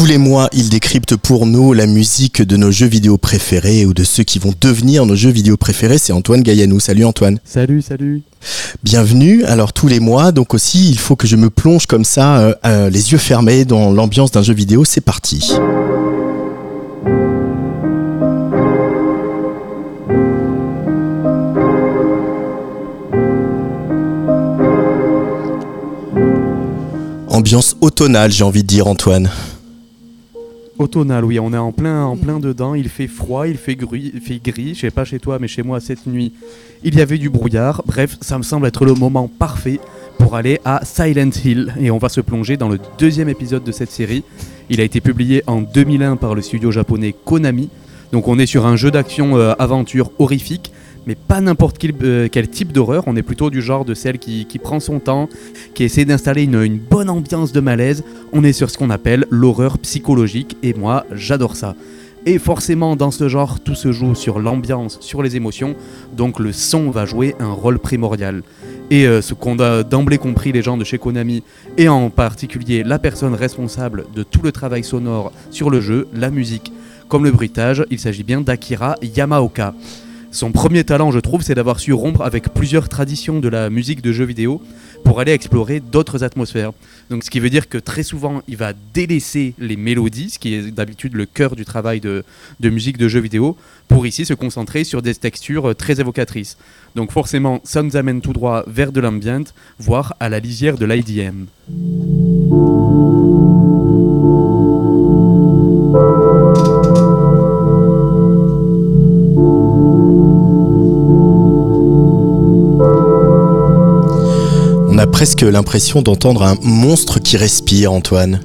Tous 0.00 0.06
les 0.06 0.16
mois, 0.16 0.48
il 0.54 0.70
décrypte 0.70 1.14
pour 1.14 1.44
nous 1.44 1.74
la 1.74 1.84
musique 1.84 2.40
de 2.40 2.56
nos 2.56 2.70
jeux 2.70 2.86
vidéo 2.86 3.18
préférés 3.18 3.84
ou 3.84 3.92
de 3.92 4.02
ceux 4.02 4.22
qui 4.22 4.38
vont 4.38 4.54
devenir 4.58 5.04
nos 5.04 5.14
jeux 5.14 5.28
vidéo 5.28 5.58
préférés. 5.58 5.98
C'est 5.98 6.14
Antoine 6.14 6.40
Gaillanou. 6.40 6.80
Salut 6.80 7.04
Antoine. 7.04 7.38
Salut, 7.44 7.82
salut. 7.82 8.22
Bienvenue. 8.82 9.44
Alors 9.44 9.74
tous 9.74 9.88
les 9.88 10.00
mois, 10.00 10.32
donc 10.32 10.54
aussi, 10.54 10.88
il 10.88 10.98
faut 10.98 11.16
que 11.16 11.26
je 11.26 11.36
me 11.36 11.50
plonge 11.50 11.84
comme 11.84 12.06
ça, 12.06 12.38
euh, 12.38 12.54
euh, 12.64 12.88
les 12.88 13.12
yeux 13.12 13.18
fermés, 13.18 13.66
dans 13.66 13.92
l'ambiance 13.92 14.30
d'un 14.30 14.40
jeu 14.40 14.54
vidéo. 14.54 14.86
C'est 14.86 15.02
parti. 15.02 15.52
Ambiance 27.28 27.76
automnale, 27.82 28.32
j'ai 28.32 28.44
envie 28.44 28.62
de 28.62 28.66
dire, 28.66 28.86
Antoine. 28.86 29.28
Automnal, 30.80 31.26
oui, 31.26 31.38
on 31.38 31.52
est 31.52 31.58
en 31.58 31.72
plein, 31.72 32.04
en 32.06 32.16
plein 32.16 32.40
dedans. 32.40 32.74
Il 32.74 32.88
fait 32.88 33.06
froid, 33.06 33.46
il 33.46 33.58
fait 33.58 33.76
gris, 33.76 34.12
il 34.14 34.20
fait 34.22 34.40
gris. 34.42 34.74
Je 34.74 34.80
sais 34.80 34.90
pas 34.90 35.04
chez 35.04 35.18
toi, 35.18 35.36
mais 35.38 35.46
chez 35.46 35.62
moi 35.62 35.78
cette 35.78 36.06
nuit, 36.06 36.32
il 36.82 36.94
y 36.94 37.02
avait 37.02 37.18
du 37.18 37.28
brouillard. 37.28 37.82
Bref, 37.84 38.16
ça 38.22 38.38
me 38.38 38.42
semble 38.42 38.66
être 38.66 38.86
le 38.86 38.94
moment 38.94 39.28
parfait 39.28 39.78
pour 40.18 40.36
aller 40.36 40.58
à 40.64 40.82
Silent 40.86 41.32
Hill. 41.44 41.74
Et 41.78 41.90
on 41.90 41.98
va 41.98 42.08
se 42.08 42.22
plonger 42.22 42.56
dans 42.56 42.70
le 42.70 42.78
deuxième 42.98 43.28
épisode 43.28 43.62
de 43.62 43.72
cette 43.72 43.90
série. 43.90 44.24
Il 44.70 44.80
a 44.80 44.84
été 44.84 45.02
publié 45.02 45.42
en 45.46 45.60
2001 45.60 46.16
par 46.16 46.34
le 46.34 46.40
studio 46.40 46.70
japonais 46.70 47.14
Konami. 47.26 47.68
Donc 48.12 48.26
on 48.26 48.38
est 48.38 48.46
sur 48.46 48.64
un 48.64 48.76
jeu 48.76 48.90
d'action 48.90 49.36
euh, 49.36 49.52
aventure 49.58 50.10
horrifique 50.18 50.72
mais 51.06 51.14
pas 51.14 51.40
n'importe 51.40 51.78
quel, 51.78 51.94
euh, 52.02 52.28
quel, 52.30 52.48
type 52.48 52.72
d'horreur. 52.72 53.04
On 53.06 53.16
est 53.16 53.22
plutôt 53.22 53.50
du 53.50 53.62
genre 53.62 53.84
de 53.84 53.94
celle 53.94 54.18
qui, 54.18 54.46
prend 54.62 54.80
son 54.80 55.00
temps, 55.00 55.28
qui 55.74 55.84
essaie 55.84 56.04
d'installer 56.04 56.44
une, 56.44 56.78
bonne 56.78 57.10
ambiance 57.10 57.52
de 57.52 57.60
malaise. 57.60 58.04
On 58.32 58.44
est 58.44 58.52
sur 58.52 58.70
ce 58.70 58.78
qu'on 58.78 58.90
appelle 58.90 59.26
l'horreur 59.30 59.78
psychologique, 59.78 60.56
et 60.62 60.74
moi, 60.74 61.06
j'adore 61.12 61.56
ça. 61.56 61.74
Et 62.26 62.38
forcément, 62.38 62.96
dans 62.96 63.10
ce 63.10 63.28
genre, 63.28 63.60
tout 63.60 63.74
se 63.74 63.92
joue 63.92 64.14
sur 64.14 64.40
l'ambiance, 64.40 64.98
sur 65.00 65.22
les 65.22 65.36
émotions, 65.36 65.74
donc 66.14 66.38
le 66.38 66.52
son 66.52 66.90
va 66.90 67.06
jouer 67.06 67.34
un 67.40 67.52
rôle 67.52 67.78
primordial. 67.78 68.42
Et 68.90 69.06
euh, 69.06 69.22
ce 69.22 69.32
qu'ont 69.32 69.56
d'emblée 69.56 70.18
compris 70.18 70.52
les 70.52 70.60
gens 70.60 70.76
de 70.76 70.84
chez 70.84 70.98
Konami, 70.98 71.42
et 71.78 71.88
en 71.88 72.10
particulier 72.10 72.82
la 72.82 72.98
personne 72.98 73.34
responsable 73.34 74.04
de 74.14 74.22
tout 74.22 74.42
le 74.42 74.52
travail 74.52 74.84
sonore 74.84 75.32
sur 75.50 75.70
le 75.70 75.80
jeu, 75.80 76.08
la 76.12 76.30
musique, 76.30 76.72
comme 77.08 77.24
le 77.24 77.30
bruitage, 77.30 77.84
il 77.90 77.98
s'agit 77.98 78.22
bien 78.22 78.42
d'Akira 78.42 78.96
Yamaoka. 79.02 79.74
Son 80.32 80.52
premier 80.52 80.84
talent, 80.84 81.10
je 81.10 81.18
trouve, 81.18 81.42
c'est 81.42 81.56
d'avoir 81.56 81.80
su 81.80 81.92
rompre 81.92 82.22
avec 82.22 82.54
plusieurs 82.54 82.88
traditions 82.88 83.40
de 83.40 83.48
la 83.48 83.68
musique 83.68 84.00
de 84.00 84.12
jeux 84.12 84.24
vidéo 84.24 84.62
pour 85.04 85.18
aller 85.18 85.32
explorer 85.32 85.80
d'autres 85.80 86.22
atmosphères. 86.22 86.70
Donc, 87.10 87.24
ce 87.24 87.30
qui 87.30 87.40
veut 87.40 87.50
dire 87.50 87.68
que 87.68 87.78
très 87.78 88.04
souvent, 88.04 88.40
il 88.46 88.56
va 88.56 88.72
délaisser 88.94 89.54
les 89.58 89.76
mélodies, 89.76 90.30
ce 90.30 90.38
qui 90.38 90.54
est 90.54 90.70
d'habitude 90.70 91.14
le 91.14 91.26
cœur 91.26 91.56
du 91.56 91.64
travail 91.64 91.98
de, 92.00 92.22
de, 92.60 92.70
musique 92.70 92.96
de 92.96 93.08
jeux 93.08 93.20
vidéo, 93.20 93.56
pour 93.88 94.06
ici 94.06 94.24
se 94.24 94.34
concentrer 94.34 94.84
sur 94.84 95.02
des 95.02 95.16
textures 95.16 95.74
très 95.74 95.98
évocatrices. 95.98 96.56
Donc, 96.94 97.10
forcément, 97.10 97.60
ça 97.64 97.82
nous 97.82 97.96
amène 97.96 98.20
tout 98.20 98.32
droit 98.32 98.62
vers 98.68 98.92
de 98.92 99.00
l'ambient, 99.00 99.42
voire 99.80 100.14
à 100.20 100.28
la 100.28 100.38
lisière 100.38 100.78
de 100.78 100.86
l'IDM. 100.86 101.46
Presque 115.12 115.42
l'impression 115.42 116.02
d'entendre 116.02 116.42
un 116.42 116.56
monstre 116.62 117.18
qui 117.20 117.36
respire, 117.36 117.92
Antoine. 117.92 118.40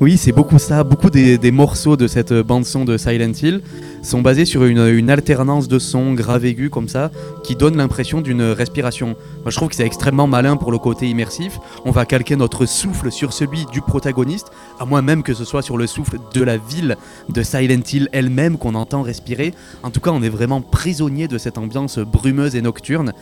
Oui, 0.00 0.18
c'est 0.18 0.32
beaucoup 0.32 0.58
ça. 0.58 0.82
Beaucoup 0.82 1.08
des, 1.08 1.50
morceaux 1.52 1.96
de 1.96 2.08
cette 2.08 2.32
bande-son 2.32 2.84
de 2.84 2.96
Silent 2.96 3.32
Hill 3.40 3.60
sont 4.02 4.22
basés 4.22 4.44
sur 4.44 4.64
une, 4.64 5.08
alternance 5.08 5.68
de 5.68 5.78
sons 5.78 6.14
grave 6.14 6.44
aigus 6.44 6.68
comme 6.68 6.88
ça, 6.88 7.12
qui 7.44 7.54
donne 7.54 7.76
l'impression 7.76 8.20
d'une 8.20 8.42
respiration. 8.42 9.14
Moi, 9.42 9.50
je 9.50 9.56
trouve 9.56 9.68
que 9.68 9.76
c'est 9.76 9.86
extrêmement 9.86 10.26
malin 10.26 10.56
pour 10.56 10.72
le 10.72 10.78
côté 10.78 11.08
immersif. 11.08 11.60
On 11.84 11.92
va 11.92 12.06
calquer 12.06 12.34
notre 12.34 12.66
souffle 12.66 13.12
sur 13.12 13.32
celui 13.32 13.66
du 13.66 13.82
protagoniste, 13.82 14.50
à 14.80 14.84
moins 14.84 15.00
même 15.00 15.22
que 15.22 15.32
ce 15.32 15.44
soit 15.44 15.62
sur 15.62 15.78
le 15.78 15.86
souffle 15.86 16.18
de 16.34 16.42
la 16.42 16.56
ville 16.56 16.96
de 17.28 17.42
Silent 17.42 17.82
Hill 17.92 18.08
elle-même 18.12 18.58
qu'on 18.58 18.74
entend 18.74 19.02
respirer. 19.02 19.54
En 19.84 19.90
tout 19.90 20.00
cas, 20.00 20.10
on 20.10 20.22
est 20.22 20.28
vraiment 20.28 20.60
prisonnier 20.60 21.28
de 21.28 21.38
cette 21.38 21.56
ambiance 21.56 21.98
brumeuse 22.00 22.56
et 22.56 22.62
nocturne. 22.62 23.12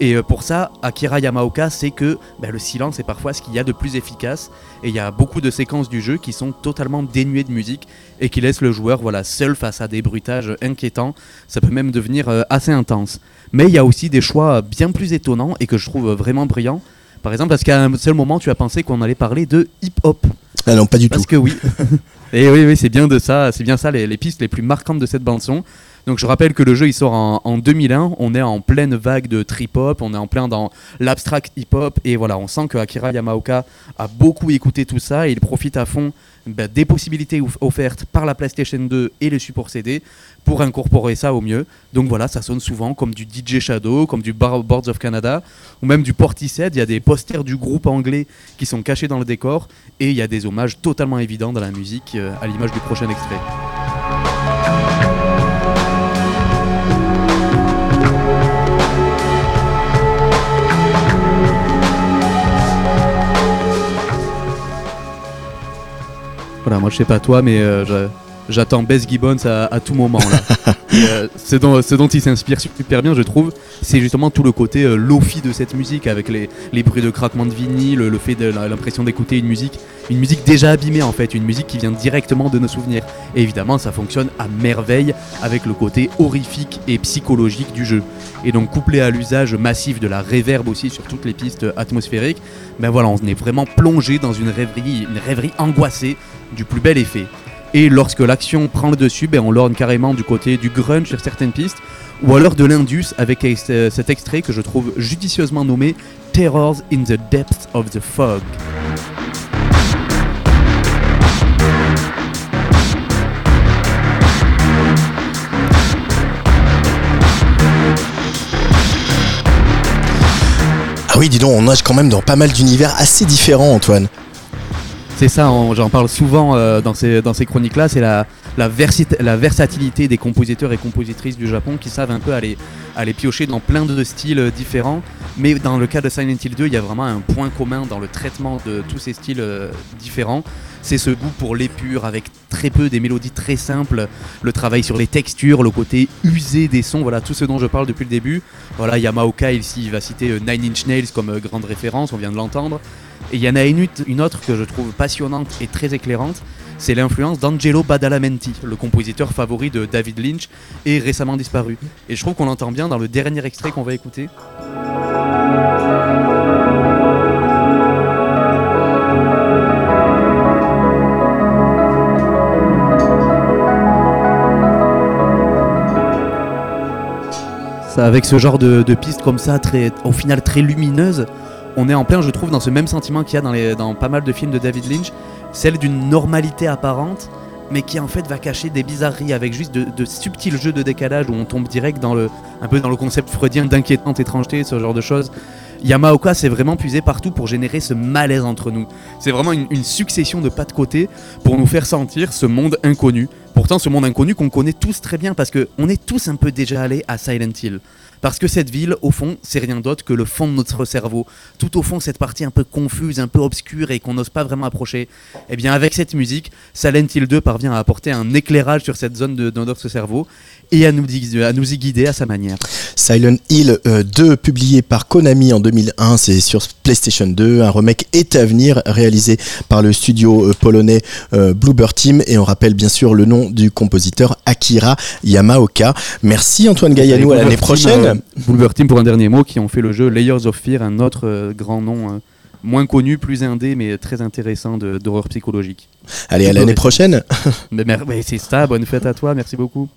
Et 0.00 0.20
pour 0.22 0.42
ça, 0.42 0.72
Akira 0.82 1.20
Yamaoka 1.20 1.70
sait 1.70 1.90
que 1.90 2.18
ben, 2.40 2.50
le 2.50 2.58
silence 2.58 2.98
est 2.98 3.04
parfois 3.04 3.32
ce 3.34 3.42
qu'il 3.42 3.54
y 3.54 3.58
a 3.58 3.64
de 3.64 3.72
plus 3.72 3.96
efficace. 3.96 4.50
Et 4.82 4.88
il 4.88 4.94
y 4.94 4.98
a 4.98 5.10
beaucoup 5.10 5.40
de 5.40 5.50
séquences 5.50 5.88
du 5.88 6.00
jeu 6.00 6.16
qui 6.22 6.32
sont 6.32 6.52
totalement 6.52 7.02
dénuées 7.02 7.44
de 7.44 7.52
musique 7.52 7.86
et 8.20 8.30
qui 8.30 8.40
laissent 8.40 8.60
le 8.62 8.72
joueur 8.72 9.00
voilà, 9.02 9.24
seul 9.24 9.54
face 9.54 9.80
à 9.80 9.88
des 9.88 10.00
bruitages 10.00 10.56
inquiétants. 10.62 11.14
Ça 11.48 11.60
peut 11.60 11.70
même 11.70 11.90
devenir 11.90 12.28
euh, 12.28 12.42
assez 12.48 12.72
intense. 12.72 13.20
Mais 13.52 13.64
il 13.64 13.70
y 13.70 13.78
a 13.78 13.84
aussi 13.84 14.08
des 14.08 14.20
choix 14.22 14.62
bien 14.62 14.92
plus 14.92 15.12
étonnants 15.12 15.54
et 15.60 15.66
que 15.66 15.76
je 15.76 15.90
trouve 15.90 16.12
vraiment 16.12 16.46
brillants. 16.46 16.80
Par 17.22 17.32
exemple, 17.32 17.50
parce 17.50 17.62
qu'à 17.62 17.84
un 17.84 17.96
seul 17.96 18.14
moment, 18.14 18.38
tu 18.38 18.50
as 18.50 18.54
pensé 18.54 18.82
qu'on 18.82 19.02
allait 19.02 19.14
parler 19.14 19.46
de 19.46 19.68
hip-hop? 19.82 20.26
Ah 20.66 20.74
non, 20.74 20.86
pas 20.86 20.98
du 20.98 21.08
parce 21.08 21.22
tout. 21.22 21.28
Parce 21.28 21.30
que 21.30 21.36
oui. 21.36 21.98
et 22.32 22.48
oui, 22.48 22.64
oui 22.64 22.76
c'est 22.76 22.88
bien 22.88 23.06
de 23.06 23.18
ça. 23.18 23.52
C'est 23.52 23.64
bien 23.64 23.76
ça 23.76 23.90
les, 23.90 24.06
les 24.06 24.16
pistes 24.16 24.40
les 24.40 24.48
plus 24.48 24.62
marquantes 24.62 24.98
de 24.98 25.06
cette 25.06 25.22
bande 25.22 25.42
son. 25.42 25.64
Donc 26.06 26.18
je 26.18 26.26
rappelle 26.26 26.52
que 26.52 26.62
le 26.62 26.74
jeu 26.74 26.88
il 26.88 26.92
sort 26.92 27.12
en, 27.12 27.40
en 27.44 27.58
2001, 27.58 28.14
on 28.18 28.34
est 28.34 28.42
en 28.42 28.60
pleine 28.60 28.94
vague 28.94 29.28
de 29.28 29.42
trip-hop, 29.42 30.02
on 30.02 30.14
est 30.14 30.18
en 30.18 30.26
plein 30.26 30.48
dans 30.48 30.70
l'abstract 30.98 31.52
hip-hop. 31.56 32.00
Et 32.04 32.16
voilà, 32.16 32.38
on 32.38 32.48
sent 32.48 32.68
que 32.68 32.78
Akira 32.78 33.12
Yamaoka 33.12 33.64
a 33.98 34.08
beaucoup 34.08 34.50
écouté 34.50 34.84
tout 34.84 34.98
ça. 34.98 35.28
Et 35.28 35.32
il 35.32 35.40
profite 35.40 35.76
à 35.76 35.86
fond 35.86 36.12
bah, 36.46 36.66
des 36.66 36.84
possibilités 36.84 37.40
offertes 37.60 38.04
par 38.04 38.26
la 38.26 38.34
PlayStation 38.34 38.78
2 38.78 39.12
et 39.20 39.30
le 39.30 39.38
support 39.38 39.70
CD 39.70 40.02
pour 40.44 40.60
incorporer 40.60 41.14
ça 41.14 41.32
au 41.32 41.40
mieux. 41.40 41.66
Donc 41.92 42.08
voilà, 42.08 42.26
ça 42.26 42.42
sonne 42.42 42.58
souvent 42.58 42.94
comme 42.94 43.14
du 43.14 43.22
DJ 43.22 43.60
Shadow, 43.60 44.06
comme 44.06 44.22
du 44.22 44.32
Bar 44.32 44.64
Boards 44.64 44.88
of 44.88 44.98
Canada 44.98 45.42
ou 45.82 45.86
même 45.86 46.02
du 46.02 46.14
Portishead, 46.14 46.74
il 46.74 46.78
y 46.78 46.82
a 46.82 46.86
des 46.86 47.00
posters 47.00 47.44
du 47.44 47.56
groupe 47.56 47.86
anglais 47.86 48.26
qui 48.58 48.66
sont 48.66 48.82
cachés 48.82 49.06
dans 49.06 49.20
le 49.20 49.24
décor. 49.24 49.68
Et 50.00 50.10
il 50.10 50.16
y 50.16 50.22
a 50.22 50.26
des 50.26 50.46
hommages 50.46 50.80
totalement 50.80 51.20
évidents 51.20 51.52
dans 51.52 51.60
la 51.60 51.70
musique 51.70 52.12
euh, 52.16 52.34
à 52.40 52.48
l'image 52.48 52.72
du 52.72 52.80
prochain 52.80 53.08
extrait. 53.08 53.38
Moi 66.82 66.90
je 66.90 66.96
sais 66.96 67.04
pas 67.04 67.20
toi, 67.20 67.42
mais 67.42 67.60
euh, 67.60 68.08
j'attends 68.48 68.82
Bess 68.82 69.06
Gibbons 69.08 69.44
à, 69.44 69.64
à, 69.66 69.80
tout 69.80 69.94
moment. 69.94 70.18
Là. 70.18 70.74
Euh, 70.94 71.26
ce, 71.42 71.56
dont, 71.56 71.80
ce, 71.80 71.94
dont, 71.94 72.06
il 72.06 72.20
s'inspire 72.20 72.60
super 72.60 73.00
bien, 73.02 73.14
je 73.14 73.22
trouve, 73.22 73.50
c'est 73.80 73.98
justement 73.98 74.28
tout 74.28 74.42
le 74.42 74.52
côté 74.52 74.82
euh, 74.82 74.96
lofi 74.96 75.40
de 75.40 75.50
cette 75.50 75.72
musique, 75.74 76.06
avec 76.06 76.28
les, 76.28 76.50
les, 76.70 76.82
bruits 76.82 77.00
de 77.00 77.08
craquement 77.08 77.46
de 77.46 77.54
vinyle, 77.54 77.98
le, 77.98 78.08
le 78.10 78.18
fait 78.18 78.34
de 78.34 78.44
l'impression 78.44 79.02
d'écouter 79.02 79.38
une 79.38 79.46
musique, 79.46 79.78
une 80.10 80.18
musique 80.18 80.44
déjà 80.44 80.70
abîmée 80.72 81.02
en 81.02 81.12
fait, 81.12 81.34
une 81.34 81.44
musique 81.44 81.66
qui 81.66 81.78
vient 81.78 81.92
directement 81.92 82.50
de 82.50 82.58
nos 82.58 82.68
souvenirs. 82.68 83.04
Et 83.34 83.42
évidemment, 83.42 83.78
ça 83.78 83.90
fonctionne 83.90 84.28
à 84.38 84.48
merveille 84.48 85.14
avec 85.40 85.64
le 85.64 85.72
côté 85.72 86.10
horrifique 86.18 86.78
et 86.86 86.98
psychologique 86.98 87.72
du 87.72 87.86
jeu. 87.86 88.02
Et 88.44 88.52
donc 88.52 88.70
couplé 88.70 89.00
à 89.00 89.08
l'usage 89.08 89.54
massif 89.54 89.98
de 89.98 90.08
la 90.08 90.20
réverb 90.20 90.68
aussi 90.68 90.90
sur 90.90 91.04
toutes 91.04 91.24
les 91.24 91.32
pistes 91.32 91.64
atmosphériques, 91.76 92.42
ben 92.78 92.90
voilà, 92.90 93.08
on 93.08 93.16
est 93.16 93.38
vraiment 93.38 93.64
plongé 93.64 94.18
dans 94.18 94.34
une 94.34 94.50
rêverie, 94.50 95.06
une 95.10 95.18
rêverie 95.24 95.52
angoissée 95.56 96.18
du 96.54 96.66
plus 96.66 96.80
bel 96.80 96.98
effet. 96.98 97.24
Et 97.74 97.88
lorsque 97.88 98.20
l'action 98.20 98.68
prend 98.68 98.90
le 98.90 98.96
dessus, 98.96 99.28
ben 99.28 99.40
on 99.40 99.50
lorne 99.50 99.74
carrément 99.74 100.12
du 100.12 100.24
côté 100.24 100.58
du 100.58 100.68
grunge 100.68 101.08
sur 101.08 101.20
certaines 101.20 101.52
pistes, 101.52 101.78
ou 102.22 102.34
alors 102.36 102.54
de 102.54 102.66
l'indus 102.66 103.14
avec 103.16 103.44
euh, 103.44 103.88
cet 103.88 104.10
extrait 104.10 104.42
que 104.42 104.52
je 104.52 104.60
trouve 104.60 104.92
judicieusement 104.98 105.64
nommé 105.64 105.96
Terrors 106.32 106.76
in 106.92 107.04
the 107.04 107.18
Depths 107.30 107.68
of 107.72 107.88
the 107.88 108.00
Fog. 108.00 108.42
Ah 121.08 121.18
oui, 121.18 121.30
dis 121.30 121.38
donc, 121.38 121.52
on 121.52 121.62
nage 121.62 121.82
quand 121.82 121.94
même 121.94 122.10
dans 122.10 122.20
pas 122.20 122.36
mal 122.36 122.50
d'univers 122.52 122.94
assez 122.98 123.24
différents, 123.24 123.72
Antoine. 123.72 124.08
C'est 125.22 125.28
ça, 125.28 125.48
j'en 125.74 125.88
parle 125.88 126.08
souvent 126.08 126.56
euh, 126.56 126.80
dans 126.80 126.94
ces, 126.94 127.22
dans 127.22 127.32
ces 127.32 127.46
chroniques-là, 127.46 127.86
c'est 127.88 128.00
la, 128.00 128.26
la, 128.58 128.68
versatilité 128.68 130.08
des 130.08 130.18
compositeurs 130.18 130.72
et 130.72 130.76
compositrices 130.76 131.36
du 131.36 131.46
Japon 131.46 131.76
qui 131.80 131.88
savent 131.88 132.10
un 132.10 132.20
peu 132.20 132.32
aller, 132.32 132.56
aller 132.96 133.12
piocher 133.12 133.46
dans 133.46 133.60
plein 133.60 133.84
de 133.84 134.04
styles 134.04 134.52
différents. 134.54 135.02
Mais 135.38 135.54
dans 135.54 135.78
le 135.78 135.86
cas 135.86 136.00
de 136.00 136.08
Silent 136.08 136.36
Hill 136.42 136.54
2, 136.54 136.66
il 136.66 136.72
y 136.72 136.76
a 136.76 136.80
vraiment 136.80 137.04
un 137.04 137.20
point 137.20 137.48
commun 137.48 137.86
dans 137.88 137.98
le 137.98 138.08
traitement 138.08 138.58
de 138.66 138.82
tous 138.88 138.98
ces 138.98 139.12
styles 139.14 139.40
euh, 139.40 139.70
différents. 139.98 140.44
C'est 140.82 140.98
ce 140.98 141.10
goût 141.10 141.30
pour 141.38 141.54
l'épure 141.54 142.04
avec 142.04 142.24
très 142.48 142.68
peu 142.68 142.90
des 142.90 143.00
mélodies 143.00 143.30
très 143.30 143.56
simples, 143.56 144.08
le 144.42 144.52
travail 144.52 144.82
sur 144.82 144.98
les 144.98 145.06
textures, 145.06 145.62
le 145.62 145.70
côté 145.70 146.08
usé 146.24 146.66
des 146.68 146.82
sons, 146.82 147.02
voilà 147.02 147.20
tout 147.20 147.34
ce 147.34 147.44
dont 147.44 147.58
je 147.58 147.66
parle 147.66 147.86
depuis 147.86 148.04
le 148.04 148.10
début. 148.10 148.42
Voilà, 148.76 148.98
Yamaoka 148.98 149.52
ici, 149.52 149.82
il 149.84 149.90
va 149.90 150.00
citer 150.00 150.30
euh, 150.30 150.40
Nine 150.40 150.72
Inch 150.72 150.86
Nails 150.86 151.08
comme 151.14 151.30
euh, 151.30 151.38
grande 151.38 151.64
référence, 151.64 152.12
on 152.12 152.16
vient 152.16 152.32
de 152.32 152.36
l'entendre. 152.36 152.80
Et 153.32 153.36
il 153.36 153.42
y 153.42 153.48
en 153.48 153.56
a 153.56 153.64
une 153.64 154.20
autre 154.20 154.40
que 154.40 154.56
je 154.56 154.64
trouve 154.64 154.92
passionnante 154.92 155.48
et 155.60 155.68
très 155.68 155.94
éclairante, 155.94 156.42
c'est 156.82 156.96
l'influence 156.96 157.38
d'Angelo 157.38 157.84
Badalamenti, 157.84 158.54
le 158.64 158.74
compositeur 158.74 159.30
favori 159.30 159.70
de 159.70 159.86
David 159.86 160.18
Lynch 160.18 160.48
et 160.84 160.98
récemment 160.98 161.36
disparu. 161.36 161.78
Et 162.08 162.16
je 162.16 162.20
trouve 162.20 162.34
qu'on 162.34 162.46
l'entend 162.46 162.72
bien 162.72 162.88
dans 162.88 162.98
le 162.98 163.06
dernier 163.06 163.46
extrait 163.46 163.70
qu'on 163.70 163.84
va 163.84 163.94
écouter. 163.94 164.28
Avec 177.96 178.24
ce 178.24 178.38
genre 178.38 178.58
de, 178.58 178.82
piste 178.94 179.22
comme 179.22 179.38
ça, 179.38 179.60
au 180.02 180.10
final 180.10 180.42
très 180.42 180.62
lumineuse, 180.62 181.26
on 181.76 181.88
est 181.88 181.94
en 181.94 182.04
plein, 182.04 182.20
je 182.20 182.30
trouve, 182.30 182.50
dans 182.50 182.60
ce 182.60 182.70
même 182.70 182.88
sentiment 182.88 183.22
qu'il 183.22 183.40
y 183.40 183.46
a 183.46 183.74
dans 183.76 183.94
pas 183.94 184.08
mal 184.08 184.24
de 184.24 184.32
films 184.32 184.50
de 184.50 184.58
David 184.58 184.90
Lynch, 184.90 185.12
celle 185.52 185.78
d'une 185.78 186.08
normalité 186.08 186.66
apparente, 186.66 187.30
mais 187.70 187.82
qui 187.82 187.98
en 187.98 188.06
fait 188.06 188.26
va 188.26 188.38
cacher 188.38 188.70
des 188.70 188.82
bizarreries 188.82 189.32
avec 189.32 189.52
juste 189.52 189.72
de, 189.72 190.04
subtils 190.04 190.56
jeux 190.60 190.72
de 190.72 190.82
décalage 190.82 191.28
où 191.30 191.34
on 191.34 191.44
tombe 191.44 191.68
direct 191.68 192.00
dans 192.00 192.14
le, 192.14 192.28
un 192.60 192.68
peu 192.68 192.80
dans 192.80 192.90
le 192.90 192.96
concept 192.96 193.30
freudien 193.30 193.64
d'inquiétante 193.64 194.20
étrangeté, 194.20 194.62
ce 194.64 194.78
genre 194.78 194.94
de 194.94 195.00
choses. 195.00 195.30
Yamaoka 195.82 196.34
s'est 196.34 196.48
vraiment 196.48 196.76
puisé 196.76 197.00
partout 197.00 197.30
pour 197.30 197.48
générer 197.48 197.80
ce 197.80 197.94
malaise 197.94 198.44
entre 198.44 198.70
nous. 198.70 198.86
C'est 199.18 199.32
vraiment 199.32 199.52
une, 199.52 199.66
une, 199.70 199.82
succession 199.82 200.40
de 200.40 200.48
pas 200.48 200.64
de 200.64 200.72
côté 200.72 201.08
pour 201.42 201.58
nous 201.58 201.66
faire 201.66 201.86
sentir 201.86 202.32
ce 202.32 202.46
monde 202.46 202.78
inconnu. 202.84 203.28
Pourtant, 203.54 203.78
ce 203.78 203.88
monde 203.88 204.04
inconnu 204.04 204.34
qu'on 204.34 204.50
connaît 204.50 204.72
tous 204.72 205.00
très 205.00 205.18
bien 205.18 205.34
parce 205.34 205.50
qu'on 205.50 205.88
est 205.88 206.04
tous 206.04 206.28
un 206.28 206.36
peu 206.36 206.52
déjà 206.52 206.82
allés 206.82 207.04
à 207.08 207.18
Silent 207.18 207.52
Hill. 207.62 207.80
Parce 208.22 208.38
que 208.38 208.46
cette 208.46 208.70
ville, 208.70 208.94
au 209.02 209.10
fond, 209.10 209.36
c'est 209.42 209.58
rien 209.58 209.80
d'autre 209.80 210.04
que 210.04 210.12
le 210.12 210.24
fond 210.24 210.46
de 210.46 210.52
notre 210.52 210.84
cerveau. 210.84 211.26
Tout 211.58 211.76
au 211.76 211.82
fond, 211.82 211.98
cette 211.98 212.18
partie 212.18 212.44
un 212.44 212.52
peu 212.52 212.62
confuse, 212.62 213.18
un 213.18 213.26
peu 213.26 213.40
obscure 213.40 213.90
et 213.90 213.98
qu'on 213.98 214.14
n'ose 214.14 214.28
pas 214.28 214.44
vraiment 214.44 214.66
approcher. 214.66 215.08
Eh 215.50 215.56
bien, 215.56 215.72
avec 215.72 215.92
cette 215.92 216.14
musique, 216.14 216.52
Silent 216.72 217.08
Hill 217.12 217.26
2 217.26 217.40
parvient 217.40 217.72
à 217.72 217.78
apporter 217.78 218.12
un 218.12 218.32
éclairage 218.32 218.84
sur 218.84 218.96
cette 218.96 219.16
zone 219.16 219.34
de, 219.34 219.50
notre 219.50 219.88
cerveau 219.88 220.28
et 220.70 220.86
à 220.86 220.92
nous, 220.92 221.04
à 221.42 221.52
nous 221.52 221.74
y 221.74 221.78
guider 221.78 222.06
à 222.06 222.12
sa 222.12 222.24
manière. 222.24 222.58
Silent 222.94 223.38
Hill 223.50 223.80
2, 223.84 223.90
euh, 223.90 224.36
publié 224.36 224.82
par 224.82 225.08
Konami 225.08 225.52
en 225.52 225.58
2001, 225.58 226.16
c'est 226.16 226.40
sur 226.40 226.62
PlayStation 226.84 227.26
2. 227.26 227.62
Un 227.62 227.70
remake 227.70 228.06
est 228.12 228.36
à 228.36 228.46
venir, 228.46 228.82
réalisé 228.86 229.36
par 229.68 229.82
le 229.82 229.92
studio 229.92 230.48
euh, 230.48 230.54
polonais 230.54 231.02
euh, 231.32 231.54
Bluebird 231.54 231.92
Team. 231.96 232.22
Et 232.28 232.38
on 232.38 232.44
rappelle 232.44 232.74
bien 232.74 232.88
sûr 232.88 233.14
le 233.14 233.24
nom 233.24 233.41
du 233.50 233.70
compositeur 233.70 234.36
Akira 234.46 234.96
Yamaoka. 235.24 235.94
Merci 236.22 236.68
Antoine 236.68 236.94
Gaillanou, 236.94 237.32
à 237.32 237.36
l'année 237.36 237.56
prochaine. 237.56 238.20
Bluebird 238.46 238.74
Team 238.74 238.88
pour 238.88 238.98
un 238.98 239.02
dernier 239.02 239.28
mot, 239.28 239.44
qui 239.44 239.60
ont 239.60 239.68
fait 239.68 239.80
le 239.80 239.92
jeu 239.92 240.08
Layers 240.08 240.46
of 240.46 240.56
Fear, 240.56 240.82
un 240.82 240.98
autre 240.98 241.52
grand 241.56 241.80
nom 241.80 242.20
moins 242.62 242.86
connu, 242.86 243.18
plus 243.18 243.42
indé, 243.42 243.74
mais 243.74 243.98
très 243.98 244.22
intéressant 244.22 244.78
d'horreur 244.78 245.28
psychologique. 245.28 245.88
Allez, 246.28 246.46
à 246.46 246.52
l'année 246.52 246.74
prochaine. 246.74 247.22
mais, 247.70 247.84
mais 247.84 248.22
c'est 248.22 248.38
ça, 248.38 248.66
bonne 248.66 248.86
fête 248.86 249.06
à 249.06 249.14
toi, 249.14 249.34
merci 249.34 249.56
beaucoup. 249.56 249.88